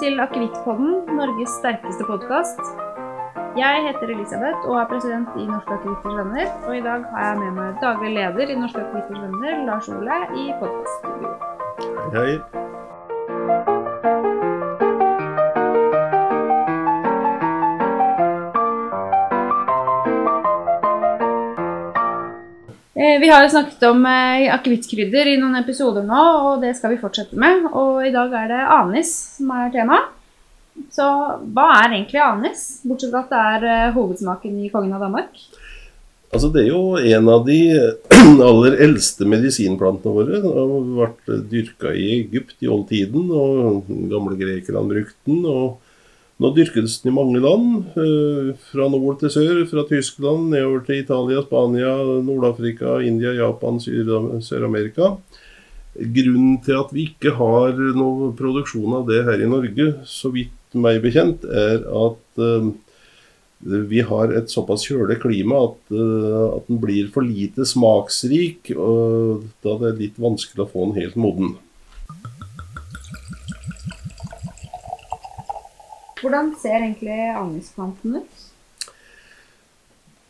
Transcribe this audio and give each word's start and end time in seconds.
til 0.00 0.20
Akevittpodden, 0.20 1.16
Norges 1.16 1.50
sterkeste 1.58 2.04
podkast. 2.06 2.60
Jeg 3.58 3.82
heter 3.86 4.12
Elisabeth 4.14 4.68
og 4.68 4.76
er 4.80 4.86
president 4.92 5.28
i 5.40 5.46
Norske 5.46 5.74
Akevitters 5.74 6.14
Venner. 6.20 6.52
Og 6.68 6.76
i 6.76 6.84
dag 6.84 7.08
har 7.14 7.26
jeg 7.32 7.40
med 7.40 7.58
meg 7.58 7.82
daglig 7.82 8.12
leder 8.14 8.54
i 8.54 8.60
Norske 8.60 8.84
Akevitters 8.84 9.24
Venner, 9.24 9.66
Lars 9.66 9.90
Ole, 9.90 10.22
i 10.38 10.46
podkaststudioet. 10.62 12.14
Hei. 12.14 12.57
Vi 22.98 23.28
har 23.30 23.44
jo 23.44 23.50
snakket 23.52 23.84
om 23.86 24.02
eh, 24.10 24.48
akevittkrydder 24.50 25.28
i 25.30 25.36
noen 25.38 25.60
episoder 25.60 26.02
nå, 26.02 26.22
og 26.48 26.64
det 26.64 26.72
skal 26.74 26.96
vi 26.96 26.98
fortsette 26.98 27.38
med. 27.38 27.68
Og 27.70 28.02
i 28.02 28.10
dag 28.10 28.32
er 28.34 28.48
det 28.50 28.62
anis 28.74 29.12
som 29.36 29.52
er 29.54 29.70
tema. 29.70 30.00
Så 30.90 31.06
hva 31.54 31.68
er 31.76 31.92
egentlig 31.92 32.18
anis, 32.24 32.64
bortsett 32.82 33.14
fra 33.14 33.22
at 33.22 33.30
det 33.30 33.44
er 33.52 33.66
eh, 33.70 33.94
hovedsmaken 33.94 34.58
i 34.66 34.70
Kongen 34.72 34.96
av 34.96 35.04
Danmark? 35.06 35.38
Altså 36.34 36.50
Det 36.52 36.64
er 36.64 36.72
jo 36.72 36.98
en 36.98 37.30
av 37.32 37.46
de 37.46 37.60
aller 38.48 38.80
eldste 38.88 39.28
medisinplantene 39.30 40.16
våre. 40.18 40.42
Den 40.42 40.58
har 40.58 40.90
vært 41.04 41.34
dyrka 41.54 41.94
i 41.94 42.08
Egypt 42.18 42.58
i 42.66 42.72
oldtiden, 42.72 43.30
og 43.30 43.86
gamle 44.10 44.34
grekerne 44.42 44.88
brukte 44.90 45.30
den. 45.30 45.46
og 45.46 45.78
Nå 46.38 46.52
dyrkes 46.54 47.00
den 47.02 47.10
i 47.10 47.16
mange 47.16 47.40
land, 47.42 47.88
eh, 47.98 48.52
fra 48.70 48.86
nord 48.92 49.18
til 49.18 49.32
sør. 49.34 49.64
Fra 49.66 49.82
Tyskland 49.88 50.52
nedover 50.52 50.84
til 50.86 51.02
Italia, 51.02 51.42
Spania, 51.42 51.94
Nord-Afrika, 52.22 53.00
India, 53.02 53.32
Japan, 53.34 53.80
Sør- 53.82 54.38
Sør-Amerika. 54.38 55.16
Grunnen 55.98 56.62
til 56.62 56.78
at 56.78 56.92
vi 56.94 57.08
ikke 57.08 57.34
har 57.34 57.72
noe 57.96 58.30
produksjon 58.38 58.94
av 59.00 59.08
det 59.08 59.24
her 59.26 59.42
i 59.42 59.50
Norge, 59.50 59.88
så 60.06 60.30
vidt 60.30 60.54
meg 60.78 61.02
bekjent, 61.02 61.42
er 61.42 61.82
at 61.82 62.38
eh, 62.38 62.70
vi 63.90 64.04
har 64.06 64.30
et 64.38 64.46
såpass 64.46 64.86
kjølig 64.86 65.18
klima 65.18 65.64
at, 65.72 65.80
eh, 65.90 66.44
at 66.54 66.68
den 66.68 66.78
blir 66.78 67.10
for 67.10 67.26
lite 67.26 67.66
smaksrik. 67.66 68.70
og 68.78 69.42
Da 69.64 69.74
det 69.80 69.88
er 69.90 69.98
litt 70.04 70.20
vanskelig 70.22 70.68
å 70.68 70.70
få 70.70 70.86
den 70.86 71.02
helt 71.02 71.16
moden. 71.18 71.56
Hvordan 76.18 76.52
ser 76.58 76.80
egentlig 76.82 77.16
anisplanten 77.38 78.20
ut? 78.20 78.44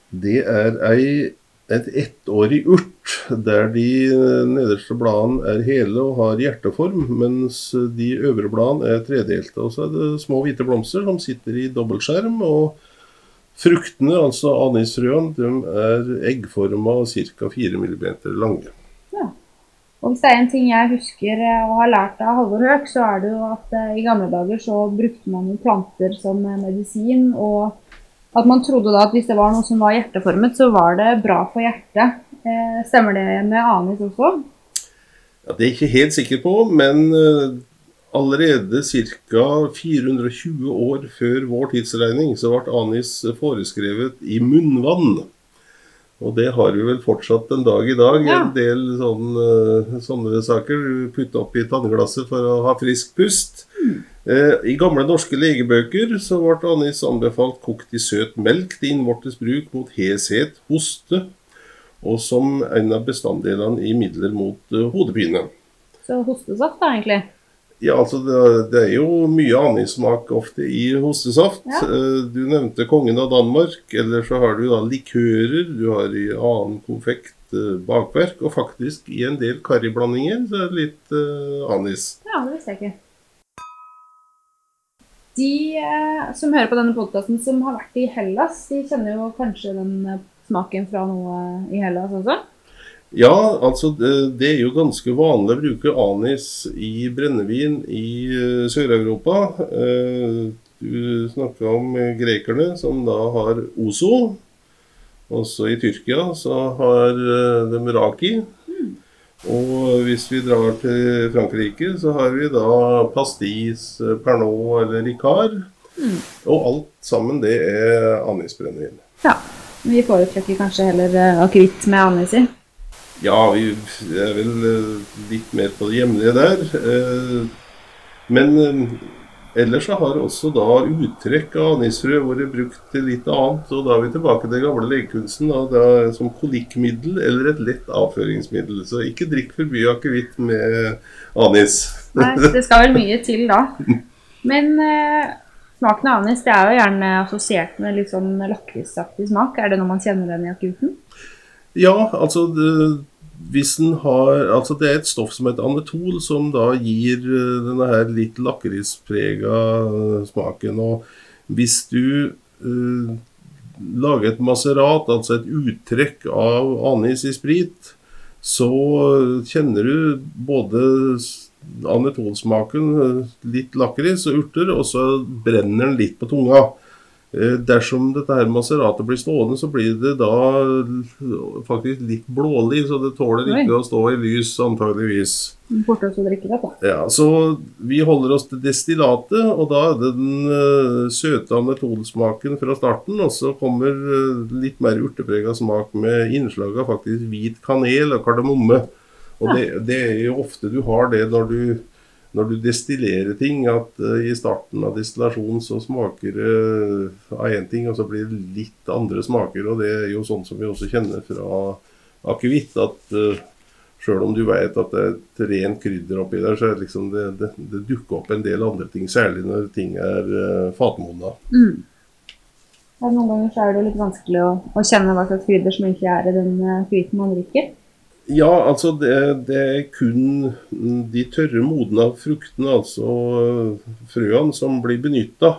Det 0.09 0.41
er 0.49 0.79
ei, 0.89 1.09
et 1.69 1.89
ettårig 2.01 2.63
urt 2.65 3.15
der 3.29 3.69
de 3.75 3.89
nederste 4.49 4.97
bladene 4.97 5.45
er 5.53 5.65
hele 5.67 6.01
og 6.01 6.21
har 6.23 6.43
hjerteform, 6.43 7.07
mens 7.21 7.61
de 7.97 8.15
øvre 8.17 8.49
bladene 8.53 8.95
er 8.95 9.05
tredelte. 9.05 9.61
Og 9.61 9.75
så 9.75 9.85
er 9.87 9.93
det 9.93 10.23
små 10.25 10.41
hvite 10.45 10.65
blomster 10.69 11.05
som 11.05 11.21
sitter 11.21 11.61
i 11.65 11.69
dobbeltskjerm. 11.73 12.41
og 12.43 12.79
Fruktene, 13.59 14.15
altså 14.15 14.53
anisfrøene, 14.69 15.35
de 15.35 15.49
er 15.85 16.11
eggforma 16.31 17.01
og 17.03 17.09
ca. 17.11 17.49
4 17.51 17.81
mm 17.81 18.05
lange. 18.39 18.78
Og 20.09 20.15
hvis 20.15 20.23
det 20.25 20.29
er 20.33 20.39
en 20.41 20.47
ting 20.49 20.69
jeg 20.71 20.89
husker 20.89 21.41
eh, 21.45 21.65
og 21.69 21.83
har 21.83 21.91
lært 21.93 22.21
av 22.25 22.39
Halvor 22.39 22.63
Høek, 22.65 22.87
så 22.89 23.03
er 23.05 23.19
det 23.21 23.33
jo 23.35 23.43
at 23.45 23.75
eh, 23.77 23.99
i 24.01 24.05
gamle 24.07 24.31
dager 24.33 24.63
så 24.65 24.79
brukte 24.89 25.29
man 25.29 25.51
jo 25.51 25.57
planter 25.61 26.15
som 26.17 26.41
eh, 26.49 26.55
medisin, 26.63 27.27
og 27.37 27.75
at 28.41 28.49
man 28.49 28.65
trodde 28.65 28.95
da 28.95 29.03
at 29.05 29.13
hvis 29.13 29.29
det 29.29 29.37
var 29.37 29.53
noe 29.53 29.67
som 29.69 29.85
var 29.85 29.93
hjerteformet, 29.99 30.57
så 30.57 30.71
var 30.73 30.97
det 30.97 31.11
bra 31.21 31.43
for 31.53 31.61
hjertet. 31.61 32.25
Stemmer 32.89 33.13
det 33.19 33.25
med 33.51 33.61
anis 33.61 34.01
også? 34.07 34.31
Ja, 35.45 35.53
det 35.53 35.59
er 35.59 35.67
jeg 35.67 35.75
ikke 35.75 35.93
helt 35.93 36.17
sikker 36.17 36.41
på, 36.45 36.53
men 36.71 37.03
allerede 38.17 38.81
ca. 38.87 39.49
420 39.77 40.71
år 40.73 41.09
før 41.19 41.49
vår 41.51 41.73
tidsregning 41.75 42.33
så 42.41 42.55
ble 42.55 42.79
anis 42.81 43.11
foreskrevet 43.43 44.23
i 44.25 44.41
munnvann. 44.41 45.27
Og 46.19 46.35
det 46.35 46.49
har 46.57 46.73
vi 46.75 46.83
vel 46.83 46.99
fortsatt 46.99 47.53
en 47.55 47.63
dag 47.67 47.87
i 47.87 47.95
dag. 47.99 48.25
Ja. 48.27 48.41
En 48.43 48.55
del 48.55 48.81
sånne, 48.99 50.01
sånne 50.03 50.41
saker 50.43 50.81
opp 51.39 51.55
i 51.55 51.67
tannglasset 51.71 52.27
for 52.31 52.43
å 52.43 52.57
ha 52.67 52.75
frisk 52.81 53.15
pust. 53.19 53.69
Eh, 54.27 54.57
I 54.67 54.75
gamle 54.81 55.07
norske 55.07 55.39
legebøker 55.39 56.17
så 56.21 56.41
ble 56.43 56.73
anis 56.75 57.05
anbefalt 57.07 57.63
kokt 57.63 57.95
i 57.95 58.03
søt 58.03 58.35
melk 58.37 58.75
til 58.81 58.97
innvortes 58.97 59.39
bruk 59.39 59.71
mot 59.77 59.95
heshet, 59.95 60.59
hoste, 60.69 61.29
og 62.03 62.19
som 62.23 62.61
en 62.67 62.93
av 62.95 63.07
bestanddelene 63.07 63.83
i 63.87 63.95
midler 63.97 64.35
mot 64.35 64.59
uh, 64.75 64.87
hodepine. 64.93 65.47
Så 66.07 66.21
hostesaft 66.27 66.79
da, 66.83 66.93
egentlig. 66.95 67.23
Ja, 67.79 67.95
altså 67.95 68.19
det, 68.27 68.39
det 68.73 68.81
er 68.89 68.95
jo 68.97 69.29
mye 69.31 69.59
anissmak 69.71 70.33
ofte 70.35 70.67
i 70.67 70.91
hostesaft. 70.99 71.63
Ja. 71.69 71.83
Eh, 71.87 72.23
Du 72.35 72.41
nevnte 72.51 72.89
kongen 72.91 73.19
av 73.23 73.31
Danmark. 73.31 73.85
Eller 73.95 74.25
så 74.27 74.41
har 74.43 74.59
du 74.59 74.67
da 74.71 74.81
likører. 74.83 75.69
Du 75.79 75.85
har 75.95 76.15
i 76.15 76.29
annen 76.35 76.81
konfekt 76.87 77.37
eh, 77.55 77.77
bakverk. 77.87 78.43
Og 78.43 78.57
faktisk 78.57 79.07
i 79.15 79.23
en 79.29 79.39
del 79.39 79.61
karriblandinger 79.65 80.43
så 80.51 80.65
er 80.65 80.73
det 80.73 80.81
litt 80.81 81.15
uh, 81.15 81.69
anis. 81.77 82.17
Ja, 82.27 82.43
det 82.43 82.57
visste 82.57 82.75
jeg 82.75 82.81
ikke. 82.81 82.97
De 85.39 85.53
eh, 85.79 86.23
som 86.35 86.51
hører 86.51 86.67
på 86.67 86.81
denne 86.81 86.99
podkasten 86.99 87.39
som 87.39 87.63
har 87.63 87.79
vært 87.79 88.03
i 88.03 88.09
Hellas, 88.11 88.65
de 88.73 88.83
kjenner 88.91 89.15
jo 89.15 89.31
kanskje 89.39 89.77
den 89.77 89.95
smaken 90.49 90.91
fra 90.91 91.07
noe 91.07 91.43
i 91.71 91.79
Hellas 91.85 92.11
også? 92.11 92.41
Ja, 93.11 93.59
altså 93.65 93.91
det, 93.97 94.45
er 94.45 94.59
jo 94.61 94.75
ganske 94.77 95.13
vanlig 95.17 95.55
å 95.55 95.61
bruke 95.63 95.95
anis 96.03 96.67
i 96.77 97.09
brennevin 97.13 97.81
i 97.89 98.09
eh, 98.29 98.65
Sør-Europa. 98.73 99.45
Eh, 99.69 100.49
Du 100.79 101.27
snakka 101.33 101.73
om 101.75 101.97
eh, 101.99 102.13
grekerne 102.15 102.77
som 102.79 103.01
da 103.07 103.17
har 103.35 103.65
ozo. 103.83 104.37
Også 105.27 105.67
i 105.73 105.79
Tyrkia 105.81 106.29
så 106.39 106.59
har 106.79 107.19
de 107.69 107.81
raki. 107.97 108.31
Og 109.51 110.05
hvis 110.07 110.29
vi 110.31 110.41
drar 110.47 110.79
til 110.81 111.29
Frankrike, 111.35 111.91
så 112.01 112.15
har 112.17 112.31
vi 112.33 112.49
da 112.53 112.69
pastis, 113.13 113.99
pernod 114.25 114.87
eller 114.87 115.05
ricard. 115.05 115.59
Og 116.47 116.71
alt 116.71 117.11
sammen 117.11 117.43
det 117.43 117.59
er 117.59 118.23
anisbrennevin. 118.23 118.97
Ja. 119.27 119.35
Vi 119.83 120.01
foretrekker 120.07 120.57
kanskje 120.59 120.89
heller 120.89 121.43
akevitt 121.45 121.85
med 121.91 122.01
anis 122.07 122.39
i. 122.39 122.47
Ja, 123.25 123.39
vi 123.51 123.73
er 124.15 124.35
vel 124.37 124.67
eh, 124.69 125.15
litt 125.33 125.55
mer 125.59 125.73
på 125.75 125.89
det 125.91 126.03
hjemlige 126.03 126.35
der. 126.37 126.61
Eh, 126.79 127.47
Men 128.29 128.59
eh, 128.61 128.83
ellers 129.59 129.87
så 129.89 129.97
har 129.99 130.21
også 130.21 130.51
da 130.55 130.67
uttrekk 130.85 131.57
av 131.59 131.79
anisfrø 131.79 132.21
vært 132.29 132.53
brukt 132.53 132.93
til 132.93 133.09
litt 133.09 133.27
annet. 133.27 133.73
Og 133.75 133.87
da 133.87 133.97
er 133.97 134.05
vi 134.05 134.13
tilbake 134.15 134.45
til 134.45 134.55
den 134.55 134.65
gamle 134.67 134.91
legekunsten 134.93 135.51
da, 135.73 135.83
som 136.15 136.31
kolikkmiddel 136.41 137.19
eller 137.25 137.51
et 137.55 137.63
lett 137.65 137.91
avføringsmiddel. 137.91 138.85
Så 138.87 139.03
ikke 139.09 139.27
drikk 139.33 139.57
for 139.57 139.73
mye 139.73 139.97
akevitt 139.97 140.39
med 140.39 141.01
anis. 141.35 141.81
Nei, 142.19 142.35
det 142.55 142.63
skal 142.69 142.87
vel 142.87 142.99
mye 143.01 143.19
til 143.27 143.49
da. 143.51 143.65
Men 144.47 144.77
eh, 144.85 145.33
smaken 145.81 146.13
av 146.13 146.21
anis 146.23 146.45
det 146.47 146.55
er 146.55 146.71
jo 146.71 146.79
gjerne 146.79 147.11
assosiert 147.25 147.83
med 147.83 147.99
litt 147.99 148.15
sånn 148.15 148.37
lakrisaktig 148.45 149.27
smak. 149.33 149.59
Er 149.59 149.73
det 149.73 149.81
noe 149.81 149.91
man 149.91 150.05
kjenner 150.05 150.37
den 150.37 150.47
i 150.47 150.53
akuten? 150.55 150.95
Ja, 151.79 151.97
altså 152.13 152.47
det, 152.55 152.71
hvis 153.53 153.77
den 153.79 153.95
har, 154.03 154.49
altså 154.57 154.75
det 154.79 154.89
er 154.89 154.99
et 154.99 155.09
stoff 155.09 155.33
som 155.35 155.47
heter 155.49 155.67
anetol, 155.67 156.19
som 156.25 156.51
da 156.55 156.73
gir 156.75 157.23
eh, 157.23 157.61
denne 157.67 157.87
her 157.91 158.11
litt 158.11 158.41
lakrisprega 158.43 159.61
eh, 159.87 160.27
smaken. 160.29 160.81
Og 160.83 161.55
hvis 161.55 161.85
du 161.93 162.05
eh, 162.35 163.13
lager 163.79 164.33
et 164.33 164.43
maserat, 164.43 165.07
altså 165.09 165.39
et 165.39 165.47
uttrekk 165.47 166.27
av 166.33 166.75
anis 166.93 167.23
i 167.29 167.35
sprit, 167.37 167.95
så 168.43 168.71
kjenner 169.47 169.87
du 169.87 170.27
både 170.47 170.83
anetolsmaken, 171.85 172.85
eh, 173.03 173.25
litt 173.55 173.77
lakris 173.79 174.27
og 174.29 174.43
urter, 174.43 174.71
og 174.73 174.85
så 174.87 175.05
brenner 175.45 175.89
den 175.91 175.99
litt 175.99 176.19
på 176.19 176.29
tunga. 176.31 176.69
Eh, 177.31 177.59
Dersom 177.61 178.15
dette 178.17 178.33
her 178.33 178.49
maseratet 178.49 179.05
blir 179.05 179.19
stående, 179.21 179.59
så 179.61 179.69
blir 179.69 179.99
det 180.01 180.15
da 180.17 180.31
faktisk 181.69 182.01
litt 182.09 182.25
blålig, 182.25 182.87
så 182.89 182.97
det 183.03 183.11
tåler 183.19 183.51
Oi. 183.53 183.65
ikke 183.67 183.77
å 183.77 183.85
stå 183.85 184.01
i 184.15 184.17
lys, 184.23 184.55
antageligvis. 184.65 185.35
Borte 185.85 186.09
også 186.09 186.25
drikke 186.25 186.49
det, 186.49 186.61
da. 186.63 186.71
Ja, 186.89 187.03
Så 187.13 187.27
vi 187.77 188.01
holder 188.01 188.33
oss 188.39 188.47
til 188.49 188.63
destillatet, 188.65 189.45
og 189.45 189.69
da 189.69 189.83
er 189.91 189.99
det 190.01 190.15
den 190.17 190.49
uh, 190.49 191.13
søte 191.13 191.59
anetolsmaken 191.59 192.57
fra 192.63 192.79
starten, 192.79 193.21
og 193.21 193.35
så 193.37 193.53
kommer 193.61 193.93
uh, 193.93 194.49
litt 194.65 194.81
mer 194.81 194.97
urteprega 194.97 195.53
smak 195.59 195.93
med 195.93 196.33
innslag 196.33 196.81
av 196.81 196.89
faktisk 196.95 197.29
hvit 197.29 197.61
kanel 197.61 198.17
og 198.17 198.25
kardemomme. 198.25 198.87
Og 199.39 199.53
det, 199.53 199.69
det 199.87 200.01
er 200.07 200.25
jo 200.31 200.41
ofte 200.41 200.73
du 200.73 200.81
har 200.89 201.13
det 201.13 201.27
når 201.29 201.53
du 201.53 201.61
når 202.37 202.49
du 202.51 202.57
destillerer 202.61 203.35
ting, 203.39 203.63
at 203.71 204.01
uh, 204.03 204.19
i 204.21 204.35
starten 204.37 204.85
av 204.85 204.97
destillasjonen 204.99 205.63
så 205.65 205.81
smaker 205.81 206.35
det 206.37 206.57
av 207.35 207.47
én 207.49 207.69
ting, 207.71 207.89
og 207.89 207.97
så 207.97 208.05
blir 208.09 208.29
det 208.29 208.41
litt 208.57 208.93
andre 208.93 209.25
smaker. 209.25 209.69
Og 209.69 209.81
det 209.83 209.93
er 209.95 210.09
jo 210.13 210.25
sånn 210.27 210.45
som 210.49 210.61
vi 210.61 210.69
også 210.69 210.91
kjenner 210.91 211.25
fra 211.25 211.63
akevitt, 212.35 212.77
at 212.81 213.17
uh, 213.17 213.47
Sjøl 213.99 214.21
om 214.23 214.31
du 214.31 214.45
vet 214.47 214.77
at 214.79 214.93
det 214.95 215.01
er 215.03 215.09
et 215.17 215.41
rent 215.51 215.81
krydder 215.83 216.21
oppi 216.23 216.39
der, 216.39 216.55
så 216.55 216.69
er 216.69 216.77
det 216.77 216.85
liksom 216.85 217.09
det, 217.11 217.25
det, 217.41 217.49
det 217.59 217.81
dukker 217.89 218.21
opp 218.21 218.29
en 218.31 218.45
del 218.45 218.63
andre 218.63 218.87
ting. 218.93 219.09
Særlig 219.11 219.43
når 219.43 219.65
ting 219.75 219.97
er 219.99 220.29
uh, 220.31 220.69
fatmodna. 220.77 221.33
Mm. 221.51 221.81
Ja, 223.01 223.11
noen 223.11 223.27
ganger 223.33 223.51
så 223.57 223.65
er 223.65 223.75
det 223.75 223.83
litt 223.89 223.99
vanskelig 223.99 224.45
å, 224.45 224.53
å 224.71 224.85
kjenne 224.87 225.17
hva 225.19 225.27
slags 225.27 225.49
krydder 225.49 225.75
som 225.75 225.89
egentlig 225.89 226.13
er 226.15 226.31
i 226.31 226.37
den 226.37 226.55
hviten 226.93 227.19
man 227.19 227.35
drikker. 227.35 227.73
Ja, 228.29 228.51
altså 228.69 228.93
det, 229.01 229.15
det, 229.49 229.57
er 229.57 229.87
kun 229.95 230.51
de 231.13 231.23
tørre, 231.33 231.63
modne 231.65 232.11
fruktene, 232.21 232.75
altså 232.77 233.09
frøene, 234.13 234.53
som 234.57 234.83
blir 234.85 235.01
benytta. 235.01 235.55